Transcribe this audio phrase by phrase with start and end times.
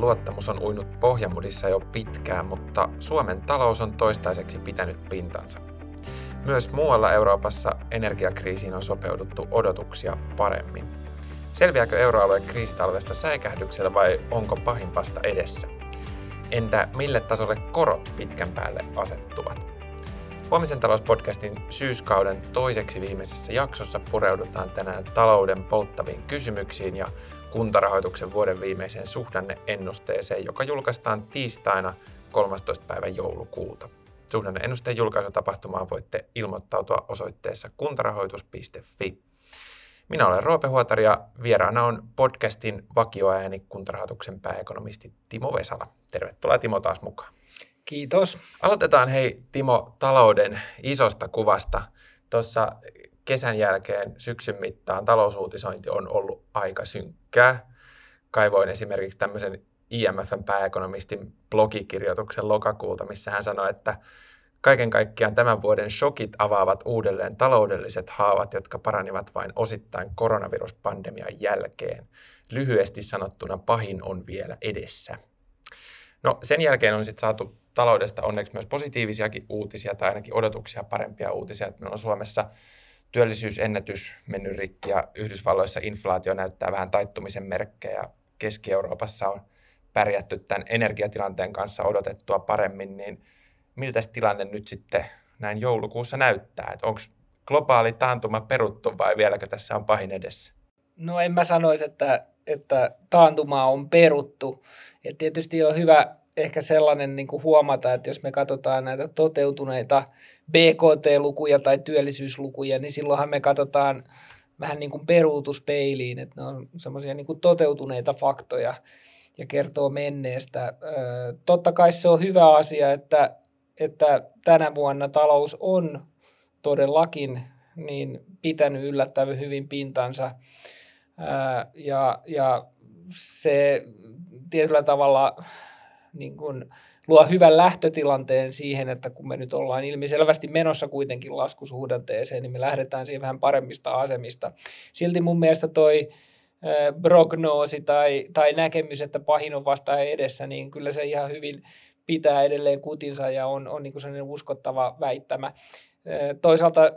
[0.00, 5.60] Luottamus on uinut pohjamudissa jo pitkään, mutta Suomen talous on toistaiseksi pitänyt pintansa.
[6.44, 10.88] Myös muualla Euroopassa energiakriisiin on sopeuduttu odotuksia paremmin.
[11.52, 15.68] Selviääkö euroalueen kriisitalvesta säikähdyksellä vai onko pahin vasta edessä?
[16.50, 19.66] Entä mille tasolle korot pitkän päälle asettuvat?
[20.50, 27.06] Huomisen talouspodcastin syyskauden toiseksi viimeisessä jaksossa pureudutaan tänään talouden polttaviin kysymyksiin ja
[27.50, 31.94] kuntarahoituksen vuoden viimeiseen suhdanneennusteeseen, joka julkaistaan tiistaina
[32.32, 32.84] 13.
[32.86, 33.88] päivä joulukuuta.
[34.26, 39.22] Suhdanneennusteen julkaisutapahtumaan voitte ilmoittautua osoitteessa kuntarahoitus.fi.
[40.08, 45.86] Minä olen Roope Huotari ja vieraana on podcastin vakioääni kuntarahoituksen pääekonomisti Timo Vesala.
[46.12, 47.32] Tervetuloa Timo taas mukaan.
[47.84, 48.38] Kiitos.
[48.62, 51.82] Aloitetaan hei Timo talouden isosta kuvasta.
[52.30, 52.72] Tuossa
[53.24, 57.70] kesän jälkeen syksyn mittaan talousuutisointi on ollut aika synkkää.
[58.30, 63.96] Kaivoin esimerkiksi tämmöisen IMFn pääekonomistin blogikirjoituksen lokakuulta, missä hän sanoi, että
[64.60, 72.08] kaiken kaikkiaan tämän vuoden shokit avaavat uudelleen taloudelliset haavat, jotka paranivat vain osittain koronaviruspandemian jälkeen.
[72.52, 75.16] Lyhyesti sanottuna pahin on vielä edessä.
[76.22, 81.32] No sen jälkeen on sitten saatu taloudesta onneksi myös positiivisiakin uutisia tai ainakin odotuksia parempia
[81.32, 81.66] uutisia.
[81.66, 82.44] Että meillä on Suomessa
[83.12, 88.02] työllisyysennätys mennyt rikki ja Yhdysvalloissa inflaatio näyttää vähän taittumisen merkkejä.
[88.38, 89.40] Keski-Euroopassa on
[89.92, 93.22] pärjätty tämän energiatilanteen kanssa odotettua paremmin, niin
[93.76, 95.06] miltä tilanne nyt sitten
[95.38, 96.76] näin joulukuussa näyttää?
[96.82, 97.00] Onko
[97.46, 100.54] globaali taantuma peruttu vai vieläkö tässä on pahin edessä?
[100.96, 104.64] No en mä sanoisi, että, että taantuma on peruttu.
[105.04, 110.04] Et tietysti on hyvä ehkä sellainen niin kuin huomata, että jos me katsotaan näitä toteutuneita
[110.50, 114.04] BKT-lukuja tai työllisyyslukuja, niin silloinhan me katsotaan
[114.60, 118.74] vähän niin kuin peruutuspeiliin, että ne on semmoisia niin toteutuneita faktoja
[119.38, 120.72] ja kertoo menneestä.
[121.46, 123.36] Totta kai se on hyvä asia, että,
[123.76, 126.06] että tänä vuonna talous on
[126.62, 127.40] todellakin
[127.76, 130.30] niin pitänyt yllättävän hyvin pintansa
[131.74, 132.66] ja, ja
[133.16, 133.84] se
[134.50, 135.36] tietyllä tavalla
[136.12, 136.64] niin kuin
[137.10, 142.60] luo hyvän lähtötilanteen siihen, että kun me nyt ollaan ilmiselvästi menossa kuitenkin laskusuhdanteeseen, niin me
[142.60, 144.52] lähdetään siihen vähän paremmista asemista.
[144.92, 146.08] Silti mun mielestä toi
[147.02, 151.62] prognoosi tai, tai näkemys, että pahin on vasta edessä, niin kyllä se ihan hyvin
[152.06, 155.52] pitää edelleen kutinsa ja on, on niin sellainen uskottava väittämä.
[156.42, 156.90] Toisaalta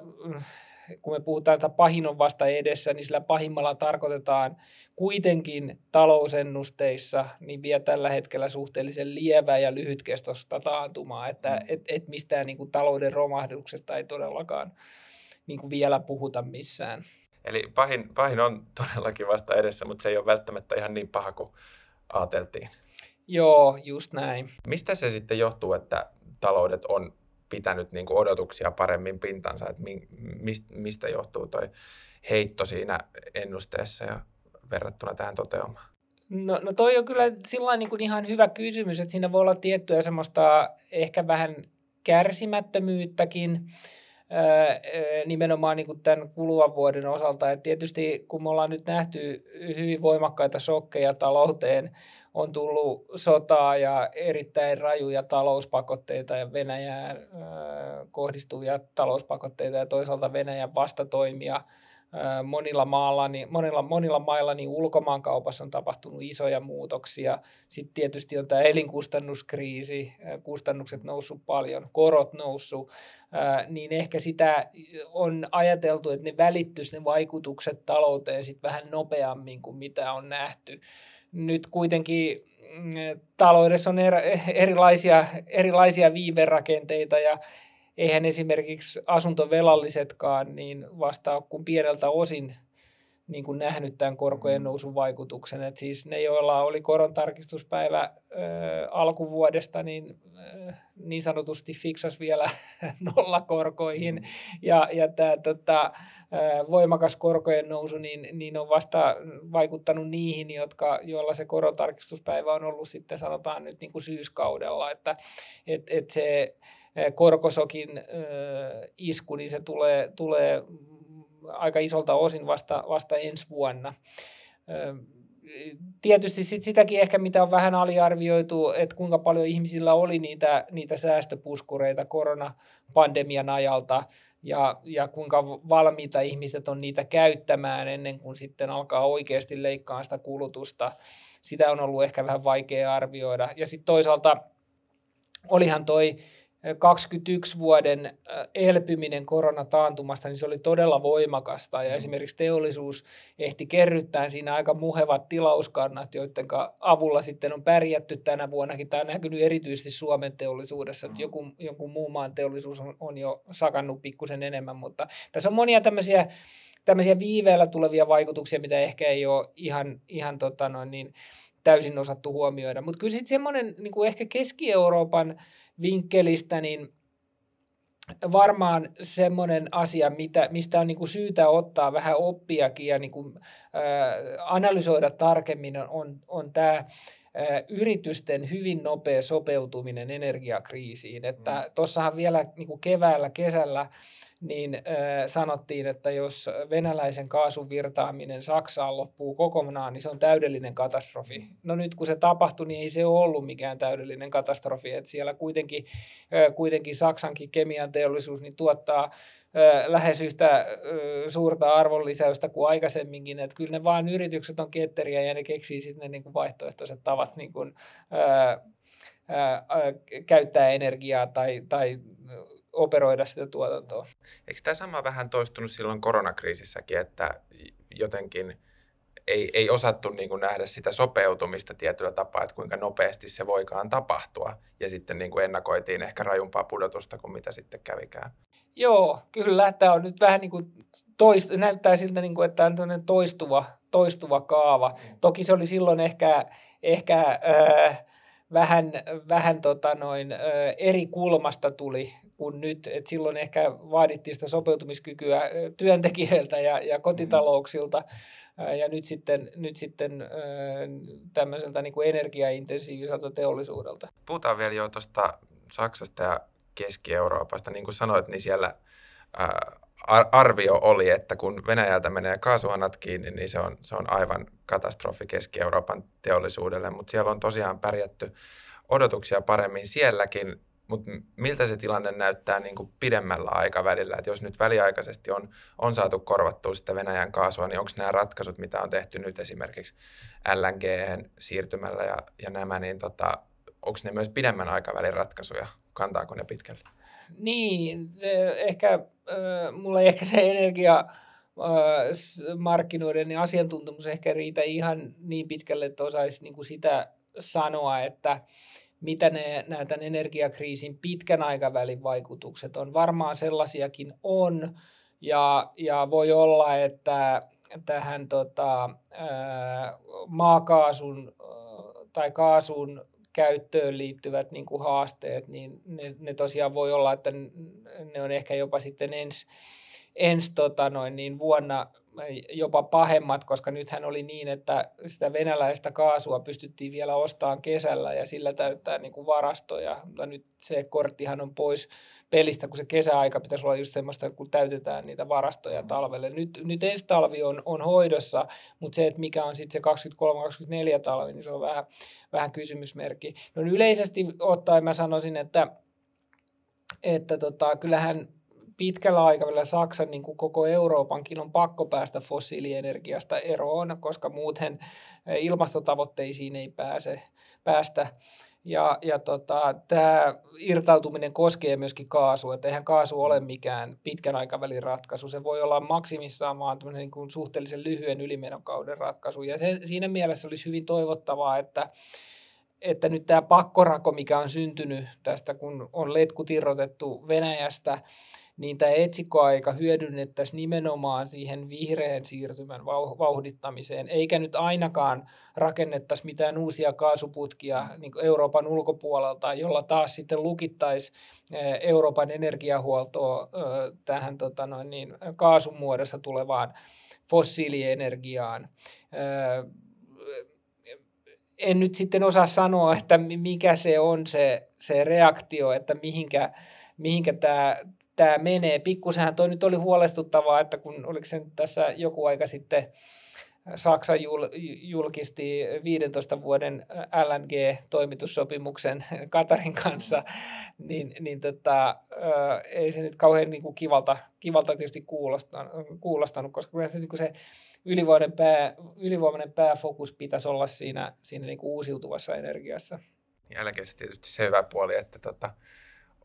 [1.02, 4.58] kun me puhutaan, että pahin on vasta edessä, niin sillä pahimmalla tarkoitetaan
[4.96, 11.66] kuitenkin talousennusteissa niin vielä tällä hetkellä suhteellisen lievää ja lyhytkestoista taantumaa, että mm.
[11.68, 14.72] et, et mistään niin kuin talouden romahduksesta ei todellakaan
[15.48, 17.04] niin kuin vielä puhuta missään.
[17.46, 21.32] Eli pahin, pahin on todellakin vasta edessä, mutta se ei ole välttämättä ihan niin paha
[21.32, 21.50] kuin
[22.14, 22.70] ajateltiin.
[23.28, 24.50] Joo, just näin.
[24.68, 27.14] Mistä se sitten johtuu, että taloudet on
[27.54, 29.84] pitänyt niin kuin odotuksia paremmin pintansa, että
[30.70, 31.70] mistä johtuu toi
[32.30, 32.98] heitto siinä
[33.36, 34.20] ennusteessa ja
[34.72, 35.86] verrattuna tähän toteumaan?
[36.30, 39.56] No, no toi on kyllä sillä niin kuin ihan hyvä kysymys, että siinä voi olla
[39.56, 41.56] tiettyä semmoista ehkä vähän
[42.04, 43.62] kärsimättömyyttäkin
[45.26, 47.52] nimenomaan niin kuin tämän kuluvan vuoden osalta.
[47.52, 49.46] Et tietysti kun me ollaan nyt nähty
[49.78, 51.98] hyvin voimakkaita shokkeja talouteen,
[52.34, 57.18] on tullut sotaa ja erittäin rajuja talouspakotteita ja Venäjään
[58.12, 61.62] kohdistuvia talouspakotteita ja toisaalta Venäjän vastatoimia
[62.44, 67.40] monilla, maalla, niin, monilla, monilla mailla niin ulkomaankaupassa on tapahtunut isoja muutoksia.
[67.70, 70.14] Sitten tietysti on tämä elinkustannuskriisi,
[70.44, 72.92] kustannukset noussut paljon, korot noussut,
[73.68, 74.70] niin ehkä sitä
[75.14, 80.82] on ajateltu, että ne välittyisi ne vaikutukset talouteen sitten vähän nopeammin kuin mitä on nähty
[81.34, 82.44] nyt kuitenkin
[82.78, 82.92] mm,
[83.38, 84.00] taloudessa on
[84.54, 87.40] erilaisia, erilaisia viiverakenteita ja
[87.98, 92.56] eihän esimerkiksi asuntovelallisetkaan niin vastaa kuin pieneltä osin
[93.28, 94.64] niin kuin nähnyt tämän korkojen mm.
[94.64, 95.64] nousun vaikutuksen.
[95.64, 98.12] Et siis ne, joilla oli korontarkistuspäivä äh,
[98.92, 100.20] alkuvuodesta, niin
[100.68, 102.46] äh, niin sanotusti fiksas vielä
[103.16, 104.16] nollakorkoihin.
[104.16, 104.22] Mm.
[104.62, 109.16] Ja, ja tämä tota, äh, voimakas korkojen nousu niin, niin on vasta
[109.52, 114.92] vaikuttanut niihin, jotka, joilla se korontarkistuspäivä on ollut sitten sanotaan nyt niin kuin syyskaudella.
[114.92, 115.16] Että
[115.68, 116.56] et, et se
[117.16, 118.04] korkosokin äh,
[118.98, 120.64] isku, niin se tulee, tulee
[121.48, 123.94] aika isolta osin vasta, vasta ensi vuonna.
[126.02, 130.98] Tietysti sit sitäkin ehkä, mitä on vähän aliarvioitu, että kuinka paljon ihmisillä oli niitä, niitä
[130.98, 134.04] säästöpuskureita koronapandemian ajalta,
[134.44, 140.18] ja, ja kuinka valmiita ihmiset on niitä käyttämään ennen kuin sitten alkaa oikeasti leikkaa sitä
[140.18, 140.92] kulutusta.
[141.42, 143.50] Sitä on ollut ehkä vähän vaikea arvioida.
[143.56, 144.38] Ja sitten toisaalta
[145.48, 146.16] olihan toi
[146.80, 148.18] 21 vuoden
[148.56, 151.96] elpyminen koronataantumasta, niin se oli todella voimakasta ja mm.
[151.96, 153.04] esimerkiksi teollisuus
[153.40, 156.48] ehti kerryttää siinä aika muhevat tilauskannat, joiden
[156.80, 158.90] avulla sitten on pärjätty tänä vuonnakin.
[158.90, 161.22] Tämä on näkynyt erityisesti Suomen teollisuudessa, että mm.
[161.22, 165.82] joku, joku muu maan teollisuus on, on jo sakannut pikkusen enemmän, mutta tässä on monia
[165.82, 166.28] tämmöisiä
[166.86, 171.14] tämmöisiä viiveellä tulevia vaikutuksia, mitä ehkä ei ole ihan, ihan tota noin, niin
[171.64, 172.82] täysin osattu huomioida.
[172.82, 175.38] Mutta kyllä sitten semmoinen niin kuin ehkä Keski-Euroopan
[175.82, 176.94] vinkkelistä, niin
[178.32, 183.40] varmaan semmoinen asia, mitä, mistä on niin kuin syytä ottaa vähän oppiakin ja niin kuin,
[183.74, 184.16] ää,
[184.46, 186.86] analysoida tarkemmin, on, on tämä
[187.70, 191.26] yritysten hyvin nopea sopeutuminen energiakriisiin.
[191.26, 191.74] Että mm.
[191.76, 193.90] tuossahan vielä niin kuin keväällä, kesällä
[194.44, 194.82] niin
[195.28, 201.48] sanottiin, että jos venäläisen kaasun virtaaminen Saksaan loppuu kokonaan, niin se on täydellinen katastrofi.
[201.64, 204.92] No nyt kun se tapahtui, niin ei se ole ollut mikään täydellinen katastrofi.
[204.92, 205.86] Että siellä kuitenkin,
[206.56, 210.66] kuitenkin Saksankin kemian teollisuus niin tuottaa äh, lähes yhtä
[211.28, 213.40] suurta arvonlisäystä kuin aikaisemminkin.
[213.40, 217.38] Että kyllä ne vaan yritykset on ketteriä ja ne keksii sitten ne niin vaihtoehtoiset tavat
[217.38, 217.74] niin kuin,
[220.26, 222.00] käyttää energiaa tai, tai
[222.74, 224.06] operoida sitä tuotantoa.
[224.48, 227.30] Eikö tämä sama vähän toistunut silloin koronakriisissäkin, että
[228.00, 228.58] jotenkin
[229.28, 233.90] ei, ei osattu niin kuin nähdä sitä sopeutumista tietyllä tapaa, että kuinka nopeasti se voikaan
[233.90, 234.58] tapahtua.
[234.80, 238.32] Ja sitten niin kuin ennakoitiin ehkä rajumpaa pudotusta kuin mitä sitten kävikään.
[238.76, 239.72] Joo, kyllä.
[239.72, 240.74] Tämä on nyt vähän niin kuin
[241.18, 244.90] toist, näyttää siltä, niin kuin, että tämä on toistuva, toistuva kaava.
[244.90, 245.18] Mm.
[245.22, 246.46] Toki se oli silloin ehkä,
[246.84, 248.04] ehkä äh,
[248.54, 248.92] vähän,
[249.30, 250.40] vähän tota noin, äh,
[250.78, 252.90] eri kulmasta tuli kuin nyt.
[252.92, 255.42] Et silloin ehkä vaadittiin sitä sopeutumiskykyä
[255.78, 258.02] työntekijöiltä ja, ja kotitalouksilta,
[258.80, 260.30] ja nyt sitten, nyt sitten
[261.34, 264.08] tämmöiseltä niin kuin energiaintensiiviseltä teollisuudelta.
[264.26, 265.34] Puhutaan vielä jo tuosta
[265.72, 266.40] Saksasta ja
[266.76, 267.72] Keski-Euroopasta.
[267.72, 268.76] Niin kuin sanoit, niin siellä
[270.32, 275.28] arvio oli, että kun Venäjältä menee kaasuhanat kiinni, niin se on, se on aivan katastrofi
[275.28, 278.34] Keski-Euroopan teollisuudelle, mutta siellä on tosiaan pärjätty
[278.90, 280.62] odotuksia paremmin sielläkin
[280.98, 284.16] mutta miltä se tilanne näyttää niin kuin pidemmällä aikavälillä?
[284.20, 288.58] Et jos nyt väliaikaisesti on, on saatu korvattua sitä Venäjän kaasua, niin onko nämä ratkaisut,
[288.58, 289.94] mitä on tehty nyt esimerkiksi
[290.56, 290.84] LNG
[291.40, 293.34] siirtymällä ja, ja nämä, niin tota,
[293.82, 295.68] onko ne myös pidemmän aikavälin ratkaisuja?
[295.94, 296.82] Kantaako ne pitkälle?
[297.38, 301.06] Niin, se ehkä, äh, mulla ei ehkä se energia
[302.58, 308.42] markkinoiden ja asiantuntemus ehkä riitä ihan niin pitkälle, että osaisi niin kuin sitä sanoa, että
[309.04, 312.94] mitä ne, nämä tämän energiakriisin pitkän aikavälin vaikutukset on.
[312.94, 314.76] Varmaan sellaisiakin on,
[315.22, 317.42] ja, ja voi olla, että
[317.86, 319.94] tähän tota, ää,
[320.28, 321.36] maakaasun
[322.14, 327.32] tai kaasun käyttöön liittyvät niin kuin haasteet, niin ne, ne tosiaan voi olla, että
[328.14, 329.46] ne on ehkä jopa sitten ensi
[330.16, 331.88] ens, tota noin, niin vuonna
[332.50, 338.26] jopa pahemmat, koska nythän oli niin, että sitä venäläistä kaasua pystyttiin vielä ostamaan kesällä ja
[338.26, 341.90] sillä täyttää niin kuin varastoja, mutta nyt se korttihan on pois
[342.30, 345.88] pelistä, kun se kesäaika pitäisi olla just semmoista, kun täytetään niitä varastoja mm.
[345.88, 346.30] talvelle.
[346.30, 348.46] Nyt, nyt ensi talvi on, on hoidossa,
[348.80, 350.12] mutta se, että mikä on sitten se
[350.98, 351.86] 23-24 talvi, niin se on vähän,
[352.32, 353.34] vähän kysymysmerkki.
[353.56, 355.68] No yleisesti ottaen mä sanoisin, että,
[357.04, 358.28] että tota, kyllähän
[358.78, 364.80] pitkällä aikavälillä Saksan, niin kuin koko Euroopankin, on pakko päästä fossiilienergiasta eroon, koska muuten
[365.28, 367.22] eh, ilmastotavoitteisiin ei pääse,
[367.64, 368.08] päästä.
[368.66, 374.84] Ja, ja tota, tämä irtautuminen koskee myöskin kaasua, että eihän kaasu ole mikään pitkän aikavälin
[374.84, 375.28] ratkaisu.
[375.28, 379.44] Se voi olla maksimissaan vaan niin kuin suhteellisen lyhyen ylimenokauden ratkaisu.
[379.44, 381.90] Ja se, siinä mielessä olisi hyvin toivottavaa, että,
[382.82, 387.98] että nyt tämä pakkorako, mikä on syntynyt tästä, kun on letkut irrotettu Venäjästä,
[388.58, 396.94] niin tämä etsikkoaika hyödynnettäisiin nimenomaan siihen vihreän siirtymän vauhdittamiseen, eikä nyt ainakaan rakennettaisi mitään uusia
[396.94, 401.12] kaasuputkia niin Euroopan ulkopuolelta, jolla taas sitten lukittaisi
[401.52, 406.74] eh, Euroopan energiahuoltoa eh, tähän tota noin, niin, kaasun muodossa tulevaan
[407.30, 408.70] fossiilienergiaan.
[409.14, 409.72] Eh,
[411.58, 416.52] en nyt sitten osaa sanoa, että mikä se on se, se reaktio, että mihinkä,
[416.98, 417.78] mihinkä tämä,
[418.16, 418.80] tämä menee.
[418.80, 422.94] Pikkusenhan toi nyt oli huolestuttavaa, että kun oliko se tässä joku aika sitten
[423.76, 424.48] Saksa jul,
[424.82, 426.86] julkisti 15 vuoden
[427.26, 430.24] LNG-toimitussopimuksen Katarin kanssa,
[430.78, 431.96] niin, niin tota,
[432.66, 437.18] ei se nyt kauhean niin kuin kivalta, kivalta tietysti kuulostanut, kuulostanut koska se, niin kuin
[437.18, 437.34] se
[437.86, 443.00] ylivoimainen, pää, ylivoimainen pääfokus pitäisi olla siinä, siinä niin kuin uusiutuvassa energiassa.
[443.56, 445.54] Jälkeen tietysti se hyvä puoli, että tota,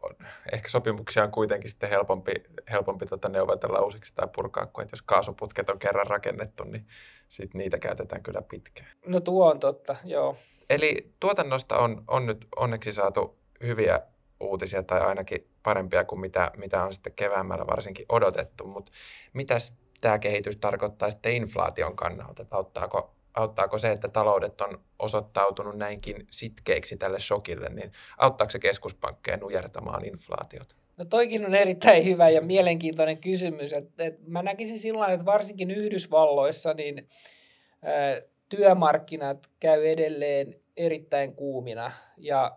[0.03, 0.15] on,
[0.53, 2.33] ehkä sopimuksia on kuitenkin sitten helpompi,
[2.71, 6.87] helpompi tota neuvotella uusiksi tai purkaa, kuin että jos kaasuputket on kerran rakennettu, niin
[7.29, 8.91] sit niitä käytetään kyllä pitkään.
[9.07, 10.37] No tuo on totta, joo.
[10.71, 14.01] Eli tuotannosta on, on nyt onneksi saatu hyviä
[14.41, 18.93] uutisia tai ainakin parempia kuin mitä, mitä on sitten keväämällä varsinkin odotettu, mutta
[19.33, 19.55] mitä
[20.01, 26.97] tämä kehitys tarkoittaa sitten inflaation kannalta, auttaako auttaako se, että taloudet on osoittautunut näinkin sitkeiksi
[26.97, 30.75] tälle shokille, niin auttaako se keskuspankkeja nujertamaan inflaatiota?
[30.97, 33.73] No toikin on erittäin hyvä ja mielenkiintoinen kysymys.
[33.73, 41.93] Että, että mä näkisin sillä että varsinkin Yhdysvalloissa niin ä, työmarkkinat käy edelleen erittäin kuumina
[42.17, 42.57] ja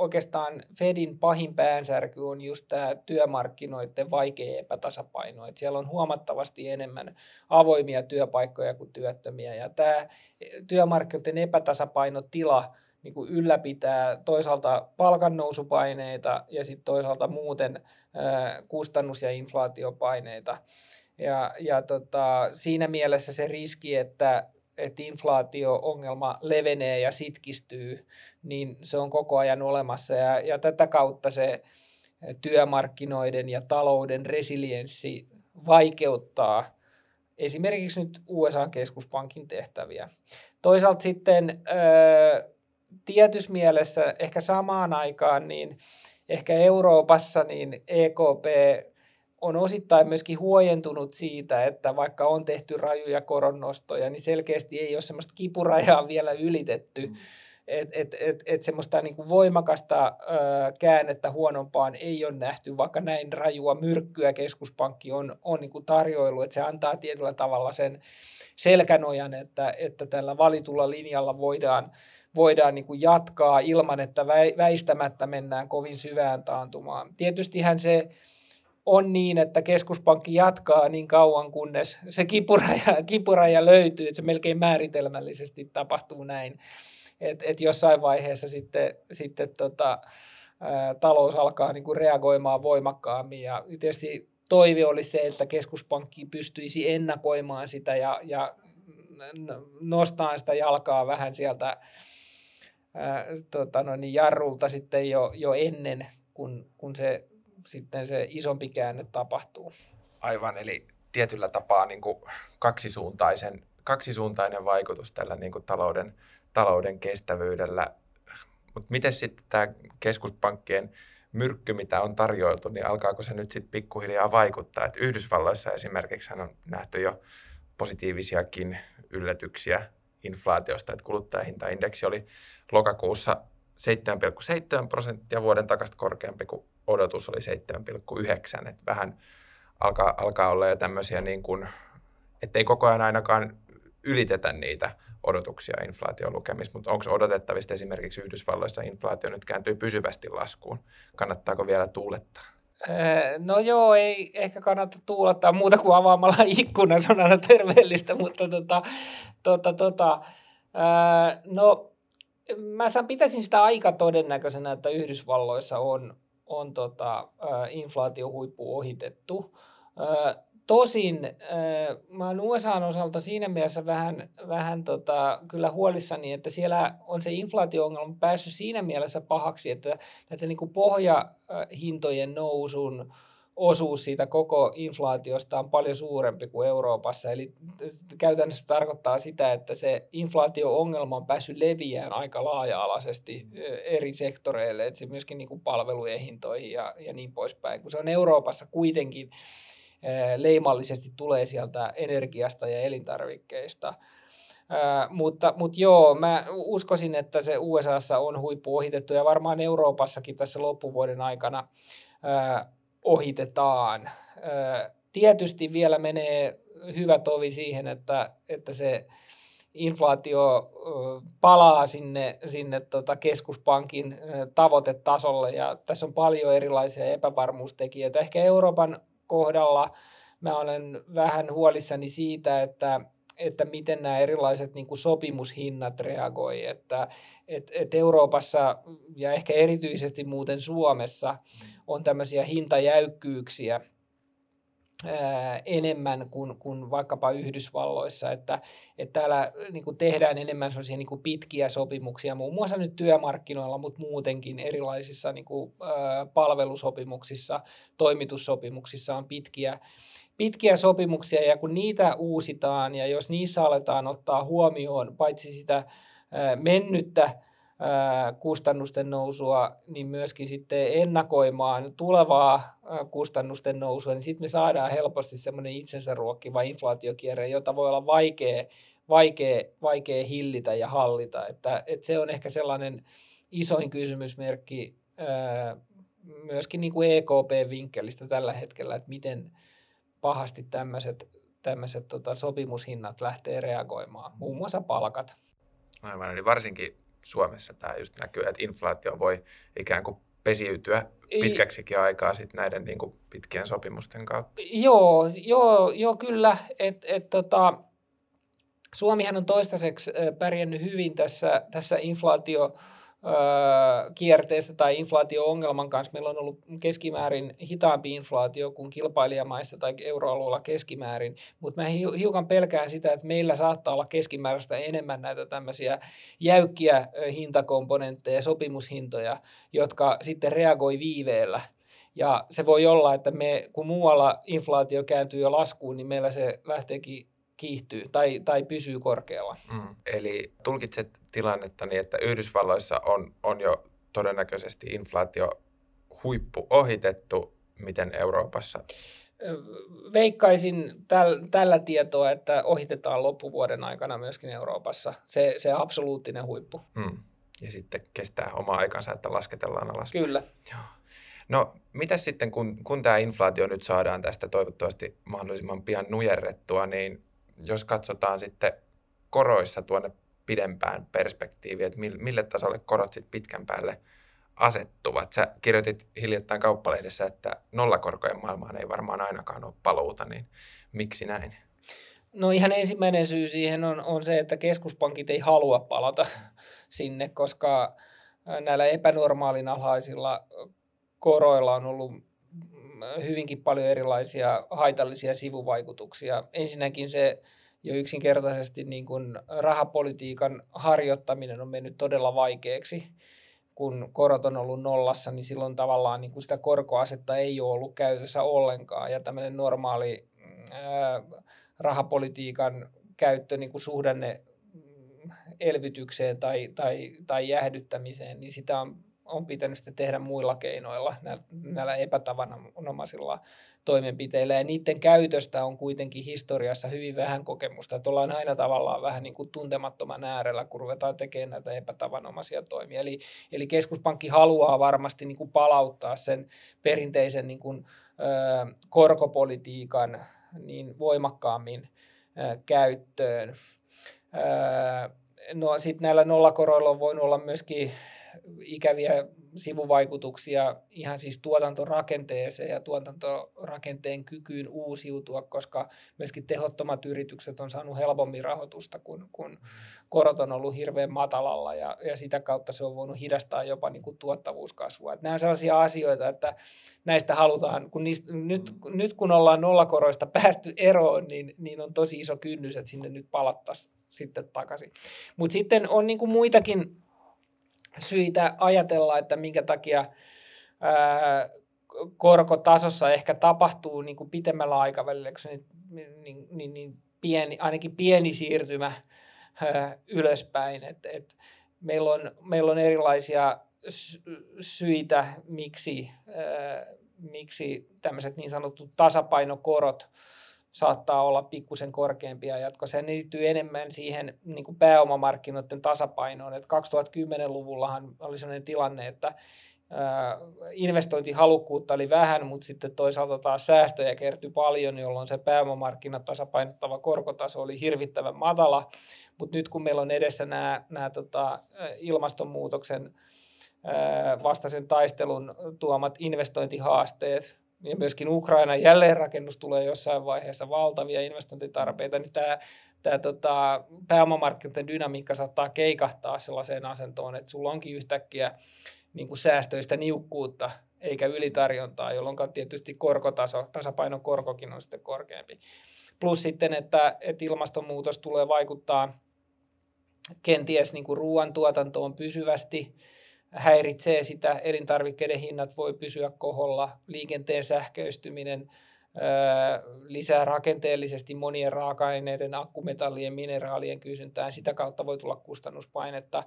[0.00, 5.46] oikeastaan Fedin pahin päänsärky on just tämä työmarkkinoiden vaikea epätasapaino.
[5.46, 7.16] Että siellä on huomattavasti enemmän
[7.48, 9.54] avoimia työpaikkoja kuin työttömiä.
[9.54, 10.06] Ja tämä
[10.66, 17.80] työmarkkinoiden epätasapainotila niin kuin ylläpitää toisaalta palkannousupaineita ja sitten toisaalta muuten
[18.68, 20.58] kustannus- ja inflaatiopaineita.
[21.18, 24.48] Ja, ja tota, siinä mielessä se riski, että
[24.80, 28.06] että inflaatio-ongelma levenee ja sitkistyy,
[28.42, 31.62] niin se on koko ajan olemassa ja, ja tätä kautta se
[32.40, 35.28] työmarkkinoiden ja talouden resilienssi
[35.66, 36.80] vaikeuttaa
[37.38, 40.08] esimerkiksi nyt USA-keskuspankin tehtäviä.
[40.62, 41.62] Toisaalta sitten
[43.04, 45.78] tietyssä mielessä ehkä samaan aikaan niin
[46.28, 48.44] ehkä Euroopassa niin EKP
[49.40, 55.02] on osittain myöskin huojentunut siitä, että vaikka on tehty rajuja koronnostoja, niin selkeästi ei ole
[55.02, 57.06] semmoista kipurajaa vielä ylitetty.
[57.06, 57.14] Mm.
[57.68, 63.00] Että et, et, et semmoista niin kuin voimakasta ö, käännettä huonompaan ei ole nähty, vaikka
[63.00, 68.00] näin rajua myrkkyä keskuspankki on, on niin kuin tarjoilu, että se antaa tietyllä tavalla sen
[68.56, 71.90] selkänojan, että, että tällä valitulla linjalla voidaan,
[72.34, 77.14] voidaan niin kuin jatkaa ilman, että väistämättä mennään kovin syvään taantumaan.
[77.16, 78.08] Tietystihän se
[78.86, 84.58] on niin, että keskuspankki jatkaa niin kauan, kunnes se kipuraja, kipuraja löytyy, että se melkein
[84.58, 86.58] määritelmällisesti tapahtuu näin.
[87.20, 93.64] Että et jossain vaiheessa sitten, sitten tota, ä, talous alkaa niin kuin reagoimaan voimakkaammin ja
[93.80, 98.54] tietysti toive olisi se, että keskuspankki pystyisi ennakoimaan sitä ja, ja
[99.80, 101.76] nostaa sitä jalkaa vähän sieltä
[102.94, 107.29] ää, tota no niin jarrulta sitten jo, jo ennen, kun, kun se
[107.66, 109.72] sitten se isompi käänne tapahtuu.
[110.20, 112.16] Aivan, eli tietyllä tapaa niin kuin
[112.58, 116.14] kaksisuuntaisen, kaksisuuntainen vaikutus tällä niin kuin talouden,
[116.52, 117.86] talouden kestävyydellä.
[118.74, 119.68] Mutta miten sitten tämä
[120.00, 120.92] keskuspankkien
[121.32, 124.86] myrkky, mitä on tarjoiltu, niin alkaako se nyt sitten pikkuhiljaa vaikuttaa?
[124.86, 127.20] Et Yhdysvalloissa esimerkiksi on nähty jo
[127.78, 128.78] positiivisiakin
[129.10, 132.26] yllätyksiä inflaatiosta, että kuluttajahintaindeksi oli
[132.72, 133.36] lokakuussa
[134.82, 137.38] 7,7 prosenttia vuoden takaisin korkeampi kuin odotus oli
[138.60, 139.18] 7,9, että vähän
[139.80, 141.68] alkaa, alkaa olla jo tämmöisiä niin kuin,
[142.42, 143.56] ettei koko ajan ainakaan
[144.04, 144.90] ylitetä niitä
[145.22, 150.78] odotuksia inflaatiolukemissa, mutta onko odotettavista esimerkiksi Yhdysvalloissa inflaatio nyt kääntyy pysyvästi laskuun?
[151.16, 152.44] Kannattaako vielä tuulettaa?
[153.38, 158.48] No joo, ei ehkä kannata tuulettaa muuta kuin avaamalla ikkuna, se on aina terveellistä, mutta
[158.48, 158.82] tota,
[159.42, 160.20] tota, tota,
[161.46, 161.92] no
[162.56, 166.16] mä pitäisin sitä aika todennäköisenä, että Yhdysvalloissa on,
[166.50, 167.28] on tota,
[167.70, 169.56] inflaatiohuippu ohitettu.
[170.66, 171.20] Tosin
[172.08, 177.32] mä oon USAn osalta siinä mielessä vähän, vähän tota, kyllä huolissani, että siellä on se
[177.32, 179.98] inflaatio-ongelma päässyt siinä mielessä pahaksi, että
[180.30, 183.12] näitä niin pohjahintojen nousun
[183.60, 187.32] osuus siitä koko inflaatiosta on paljon suurempi kuin Euroopassa.
[187.32, 187.52] Eli
[188.18, 193.46] käytännössä tarkoittaa sitä, että se inflaatio-ongelma on päässyt leviään aika laaja-alaisesti
[193.84, 197.82] eri sektoreille, että se myöskin niin kuin palvelujen hintoihin ja, ja niin poispäin.
[197.82, 199.30] Kun se on Euroopassa kuitenkin
[200.36, 203.94] leimallisesti tulee sieltä energiasta ja elintarvikkeista.
[204.70, 210.36] Uh, mutta, mutta joo, mä uskoisin, että se USAssa on huippu ohitettu ja varmaan Euroopassakin
[210.36, 214.10] tässä loppuvuoden aikana uh, ohitetaan.
[215.12, 216.60] Tietysti vielä menee
[216.96, 219.06] hyvä tovi siihen, että, että se
[219.74, 220.70] inflaatio
[221.40, 224.16] palaa sinne, sinne tota keskuspankin
[224.54, 228.18] tavoitetasolle ja tässä on paljon erilaisia epävarmuustekijöitä.
[228.18, 229.90] Ehkä Euroopan kohdalla
[230.40, 233.00] mä olen vähän huolissani siitä, että,
[233.40, 237.08] että miten nämä erilaiset niin kuin sopimushinnat reagoi, että
[237.48, 238.78] et, et Euroopassa
[239.16, 241.36] ja ehkä erityisesti muuten Suomessa
[241.86, 243.80] on tämmöisiä hintajäykkyyksiä,
[245.64, 248.60] enemmän kuin, kuin vaikkapa Yhdysvalloissa, että,
[248.98, 253.78] että täällä niin kuin tehdään enemmän sellaisia niin kuin pitkiä sopimuksia, muun muassa nyt työmarkkinoilla,
[253.78, 257.60] mutta muutenkin erilaisissa niin kuin, ä, palvelusopimuksissa,
[257.96, 259.80] toimitussopimuksissa on pitkiä,
[260.40, 265.84] pitkiä sopimuksia, ja kun niitä uusitaan, ja jos niissä aletaan ottaa huomioon paitsi sitä
[266.56, 267.30] mennyttä
[268.38, 272.78] kustannusten nousua, niin myöskin sitten ennakoimaan tulevaa
[273.10, 278.64] kustannusten nousua, niin sitten me saadaan helposti semmoinen itsensä ruokkiva inflaatiokierre, jota voi olla vaikea,
[279.08, 281.46] vaikea, vaikea hillitä ja hallita.
[281.46, 283.04] Että, että se on ehkä sellainen
[283.50, 284.94] isoin kysymysmerkki
[286.42, 289.50] myöskin niin kuin EKP-vinkkelistä tällä hetkellä, että miten
[290.20, 291.28] pahasti tämmöiset,
[291.62, 295.38] tämmöiset tota, sopimushinnat lähtee reagoimaan, muun muassa palkat.
[296.02, 299.44] Aivan, eli varsinkin Suomessa tämä just näkyy, että inflaatio voi
[299.80, 304.62] ikään kuin pesiytyä pitkäksikin aikaa sit näiden niin kuin pitkien sopimusten kautta.
[304.72, 306.56] Joo, joo, joo kyllä.
[306.78, 307.74] Et, et, tota,
[308.94, 312.78] Suomihan on toistaiseksi pärjännyt hyvin tässä, tässä inflaatio-
[314.14, 316.12] kierteestä tai inflaatio-ongelman kanssa.
[316.12, 322.90] Meillä on ollut keskimäärin hitaampi inflaatio kuin kilpailijamaissa tai euroalueella keskimäärin, mutta mä hiukan pelkään
[322.90, 325.98] sitä, että meillä saattaa olla keskimääräistä enemmän näitä tämmöisiä
[326.40, 329.40] jäykkiä hintakomponentteja, sopimushintoja,
[329.72, 331.60] jotka sitten reagoi viiveellä.
[332.14, 336.60] Ja se voi olla, että me, kun muualla inflaatio kääntyy jo laskuun, niin meillä se
[336.64, 337.26] lähteekin
[337.60, 339.56] kiihtyy tai, tai pysyy korkealla.
[339.72, 339.96] Mm.
[340.06, 345.50] Eli tulkitset tilannetta niin, että Yhdysvalloissa on, on jo todennäköisesti inflaatio
[346.24, 348.84] huippu ohitettu, miten Euroopassa?
[350.12, 356.80] Veikkaisin täl, tällä tietoa, että ohitetaan loppuvuoden aikana myöskin Euroopassa se, se absoluuttinen huippu.
[356.94, 357.18] Mm.
[357.62, 360.12] Ja sitten kestää oma aikansa, että lasketellaan alas.
[360.12, 360.42] Kyllä.
[360.70, 360.80] Joo.
[361.48, 367.24] No, mitä sitten, kun, kun tämä inflaatio nyt saadaan tästä toivottavasti mahdollisimman pian nujerrettua, niin
[367.64, 368.72] jos katsotaan sitten
[369.30, 370.10] koroissa tuonne
[370.46, 374.00] pidempään perspektiiviin, että mille tasolle korot sitten pitkän päälle
[374.56, 375.32] asettuvat.
[375.32, 380.46] Sä kirjoitit hiljattain kauppalehdessä, että nollakorkojen maailmaan ei varmaan ainakaan ole paluuta, niin
[380.92, 381.56] miksi näin?
[382.32, 386.26] No ihan ensimmäinen syy siihen on, on se, että keskuspankit ei halua palata
[386.90, 387.96] sinne, koska
[388.60, 390.46] näillä epänormaalin alhaisilla
[391.18, 392.12] koroilla on ollut
[393.22, 396.42] hyvinkin paljon erilaisia haitallisia sivuvaikutuksia.
[396.52, 397.42] Ensinnäkin se
[397.82, 403.08] jo yksinkertaisesti niin kuin rahapolitiikan harjoittaminen on mennyt todella vaikeaksi.
[403.74, 407.94] Kun korot on ollut nollassa, niin silloin tavallaan niin kuin sitä korkoasetta ei ole ollut
[407.94, 409.12] käytössä ollenkaan.
[409.12, 410.28] Ja tämmöinen normaali
[410.72, 411.22] ää,
[411.78, 414.40] rahapolitiikan käyttö niin kuin suhdanne
[414.72, 421.14] mm, elvytykseen tai, tai, tai jäähdyttämiseen, niin sitä on on pitänyt sitten tehdä muilla keinoilla,
[421.52, 423.40] näillä epätavanomaisilla
[423.84, 424.54] toimenpiteillä.
[424.54, 427.96] Ja niiden käytöstä on kuitenkin historiassa hyvin vähän kokemusta.
[427.96, 433.00] Että ollaan aina tavallaan vähän niin kuin tuntemattoman äärellä, kun ruvetaan tekemään näitä epätavanomaisia toimia.
[433.00, 433.18] Eli,
[433.52, 436.48] eli keskuspankki haluaa varmasti niin kuin palauttaa sen
[436.82, 437.86] perinteisen niin kuin,
[438.20, 440.20] ö, korkopolitiikan
[440.58, 441.88] niin voimakkaammin
[442.38, 443.54] ö, käyttöön.
[444.34, 445.10] Ö,
[445.54, 447.92] no sitten näillä nollakoroilla on voinut olla myöskin
[448.64, 449.26] ikäviä
[449.56, 458.44] sivuvaikutuksia ihan siis tuotantorakenteeseen ja tuotantorakenteen kykyyn uusiutua, koska myöskin tehottomat yritykset on saanut helpommin
[458.44, 459.58] rahoitusta, kun, kun
[460.08, 464.02] korot on ollut hirveän matalalla ja, ja sitä kautta se on voinut hidastaa jopa niin
[464.02, 465.12] kuin tuottavuuskasvua.
[465.12, 466.54] Että nämä on sellaisia asioita, että
[467.04, 472.20] näistä halutaan, kun niistä, nyt, nyt kun ollaan nollakoroista päästy eroon, niin, niin on tosi
[472.20, 474.92] iso kynnys, että sinne nyt palattaisiin sitten takaisin.
[475.36, 476.96] Mutta sitten on niin kuin muitakin
[477.98, 480.04] syitä ajatella, että minkä takia
[480.80, 481.50] ää,
[482.16, 485.30] korkotasossa ehkä tapahtuu niin kuin pitemmällä aikavälillä,
[485.90, 488.92] niin, niin, niin, niin pieni, ainakin pieni siirtymä
[489.62, 490.84] ää, ylöspäin.
[490.84, 491.36] Et, et
[491.80, 493.58] meillä, on, meillä on erilaisia
[494.60, 496.86] syitä, miksi, ää,
[497.30, 500.08] miksi tämmöiset niin sanotut tasapainokorot
[500.72, 503.02] saattaa olla pikkusen korkeampia jatkossa.
[503.02, 506.54] Ne liittyy enemmän siihen niin kuin pääomamarkkinoiden tasapainoon.
[506.54, 509.34] Et 2010-luvullahan oli sellainen tilanne, että
[510.72, 517.62] investointihalukkuutta oli vähän, mutta sitten toisaalta taas säästöjä kertyi paljon, jolloin se pääomamarkkinat tasapainottava korkotaso
[517.62, 518.88] oli hirvittävän matala.
[519.38, 521.62] Mutta nyt kun meillä on edessä nämä, nämä tota,
[521.98, 523.14] ilmastonmuutoksen
[524.42, 532.58] vastaisen taistelun tuomat investointihaasteet, ja myöskin Ukrainan jälleenrakennus tulee jossain vaiheessa valtavia investointitarpeita, niin tämä
[533.02, 538.54] tämä tota, pääomamarkkinoiden dynamiikka saattaa keikahtaa sellaiseen asentoon, että sulla onkin yhtäkkiä
[539.14, 545.60] niin kuin säästöistä niukkuutta eikä ylitarjontaa, jolloin tietysti korkotaso, tasapainon korkokin on sitten korkeampi.
[546.20, 549.20] Plus sitten, että, että ilmastonmuutos tulee vaikuttaa
[550.42, 552.94] kenties niin kuin ruoantuotantoon pysyvästi,
[553.50, 558.70] häiritsee sitä, elintarvikkeiden hinnat voi pysyä koholla, liikenteen sähköistyminen
[560.02, 566.42] lisää rakenteellisesti monien raaka-aineiden, akkumetallien, mineraalien kysyntään, sitä kautta voi tulla kustannuspainetta,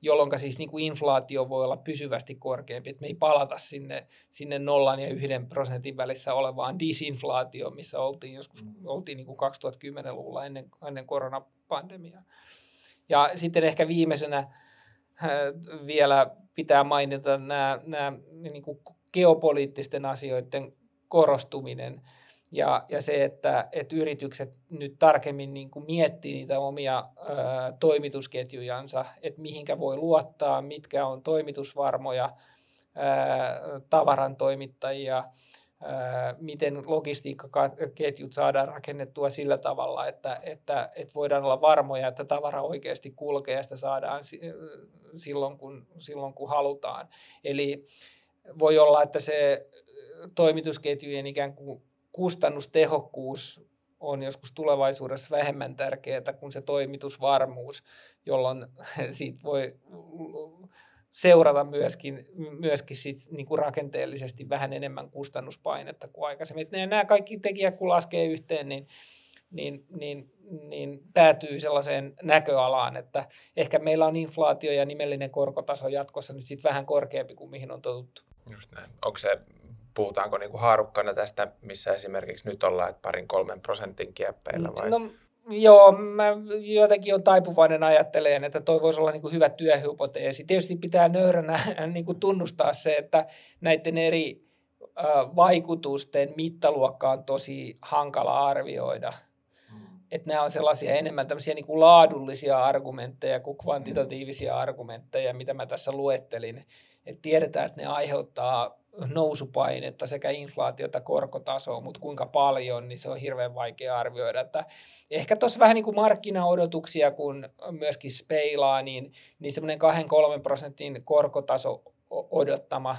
[0.00, 4.58] jolloin siis niin kuin inflaatio voi olla pysyvästi korkeampi, että me ei palata sinne, sinne
[4.58, 10.70] nollan ja yhden prosentin välissä olevaan disinflaatioon, missä oltiin joskus oltiin niin kuin 2010-luvulla ennen,
[10.86, 12.22] ennen koronapandemiaa.
[13.08, 14.54] Ja sitten ehkä viimeisenä
[15.86, 18.12] vielä pitää mainita nämä, nämä
[18.50, 18.78] niin kuin
[19.12, 20.72] geopoliittisten asioiden
[21.08, 22.02] korostuminen
[22.52, 27.24] ja, ja se, että, että yritykset nyt tarkemmin niin kuin miettii niitä omia ö,
[27.80, 32.30] toimitusketjujansa, että mihinkä voi luottaa, mitkä on toimitusvarmoja
[32.96, 35.24] ö, tavaran toimittajia,
[36.38, 43.10] miten logistiikkaketjut saadaan rakennettua sillä tavalla, että, että, että voidaan olla varmoja, että tavara oikeasti
[43.10, 44.20] kulkee ja sitä saadaan
[45.16, 47.08] silloin kun, silloin, kun halutaan.
[47.44, 47.86] Eli
[48.58, 49.66] voi olla, että se
[50.34, 53.60] toimitusketjujen ikään kuin kustannustehokkuus
[54.00, 57.82] on joskus tulevaisuudessa vähemmän tärkeää kuin se toimitusvarmuus,
[58.26, 58.66] jolloin
[59.10, 59.76] siitä voi
[61.20, 62.24] seurata myöskin,
[62.58, 66.68] myöskin sit niin kuin rakenteellisesti vähän enemmän kustannuspainetta kuin aikaisemmin.
[66.72, 68.86] Et nämä kaikki tekijät, kun laskee yhteen, niin,
[69.50, 70.32] niin, niin,
[70.68, 76.68] niin päätyy sellaiseen näköalaan, että ehkä meillä on inflaatio ja nimellinen korkotaso jatkossa nyt sitten
[76.68, 78.22] vähän korkeampi kuin mihin on totuttu.
[78.50, 78.90] Just näin.
[79.04, 79.38] Onko se,
[79.94, 84.90] puhutaanko niin kuin haarukkana tästä, missä esimerkiksi nyt ollaan, että parin kolmen prosentin kieppeillä vai?
[84.90, 85.10] No,
[85.50, 86.24] Joo, mä
[86.60, 90.44] jotenkin on taipuvainen ajatteleen, että toi voisi olla niin kuin hyvä työhypoteesi.
[90.44, 91.60] Tietysti pitää nöyränä
[91.94, 93.26] niin kuin tunnustaa se, että
[93.60, 94.48] näiden eri
[95.36, 99.12] vaikutusten mittaluokka on tosi hankala arvioida.
[99.70, 99.86] Hmm.
[100.10, 105.66] Että nämä on sellaisia enemmän tämmöisiä niin kuin laadullisia argumentteja kuin kvantitatiivisia argumentteja, mitä mä
[105.66, 106.64] tässä luettelin.
[107.06, 113.16] Että tiedetään, että ne aiheuttaa nousupainetta sekä inflaatiota, korkotasoa, mutta kuinka paljon, niin se on
[113.16, 114.40] hirveän vaikea arvioida.
[114.40, 114.64] Että
[115.10, 119.78] ehkä tuossa vähän niin kuin markkinaodotuksia, kun myöskin speilaa, niin, niin semmoinen
[120.38, 122.96] 2-3 prosentin korkotaso odottama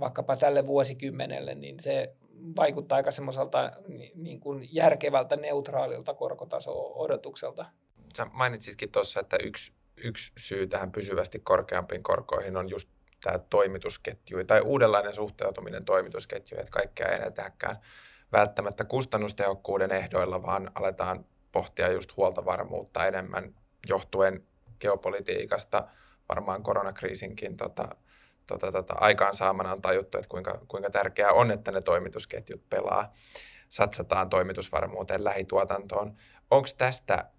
[0.00, 2.14] vaikkapa tälle vuosikymmenelle, niin se
[2.56, 3.72] vaikuttaa aika semmoiselta
[4.14, 7.66] niin kuin järkevältä, neutraalilta korkotaso-odotukselta.
[8.16, 12.88] Sä mainitsitkin tuossa, että yksi, yksi syy tähän pysyvästi korkeampiin korkoihin on just
[13.20, 17.76] tämä toimitusketju tai uudenlainen suhteutuminen toimitusketjuihin, että kaikkea ei enää tehdäkään
[18.32, 23.54] välttämättä kustannustehokkuuden ehdoilla, vaan aletaan pohtia just huoltovarmuutta enemmän
[23.88, 24.46] johtuen
[24.80, 25.88] geopolitiikasta,
[26.28, 27.88] varmaan koronakriisinkin tota,
[28.46, 33.12] tota, tota, aikaansaamana on tajuttu, että kuinka, kuinka tärkeää on, että ne toimitusketjut pelaa.
[33.68, 36.16] Satsataan toimitusvarmuuteen, lähituotantoon.
[36.50, 37.30] Onko tästä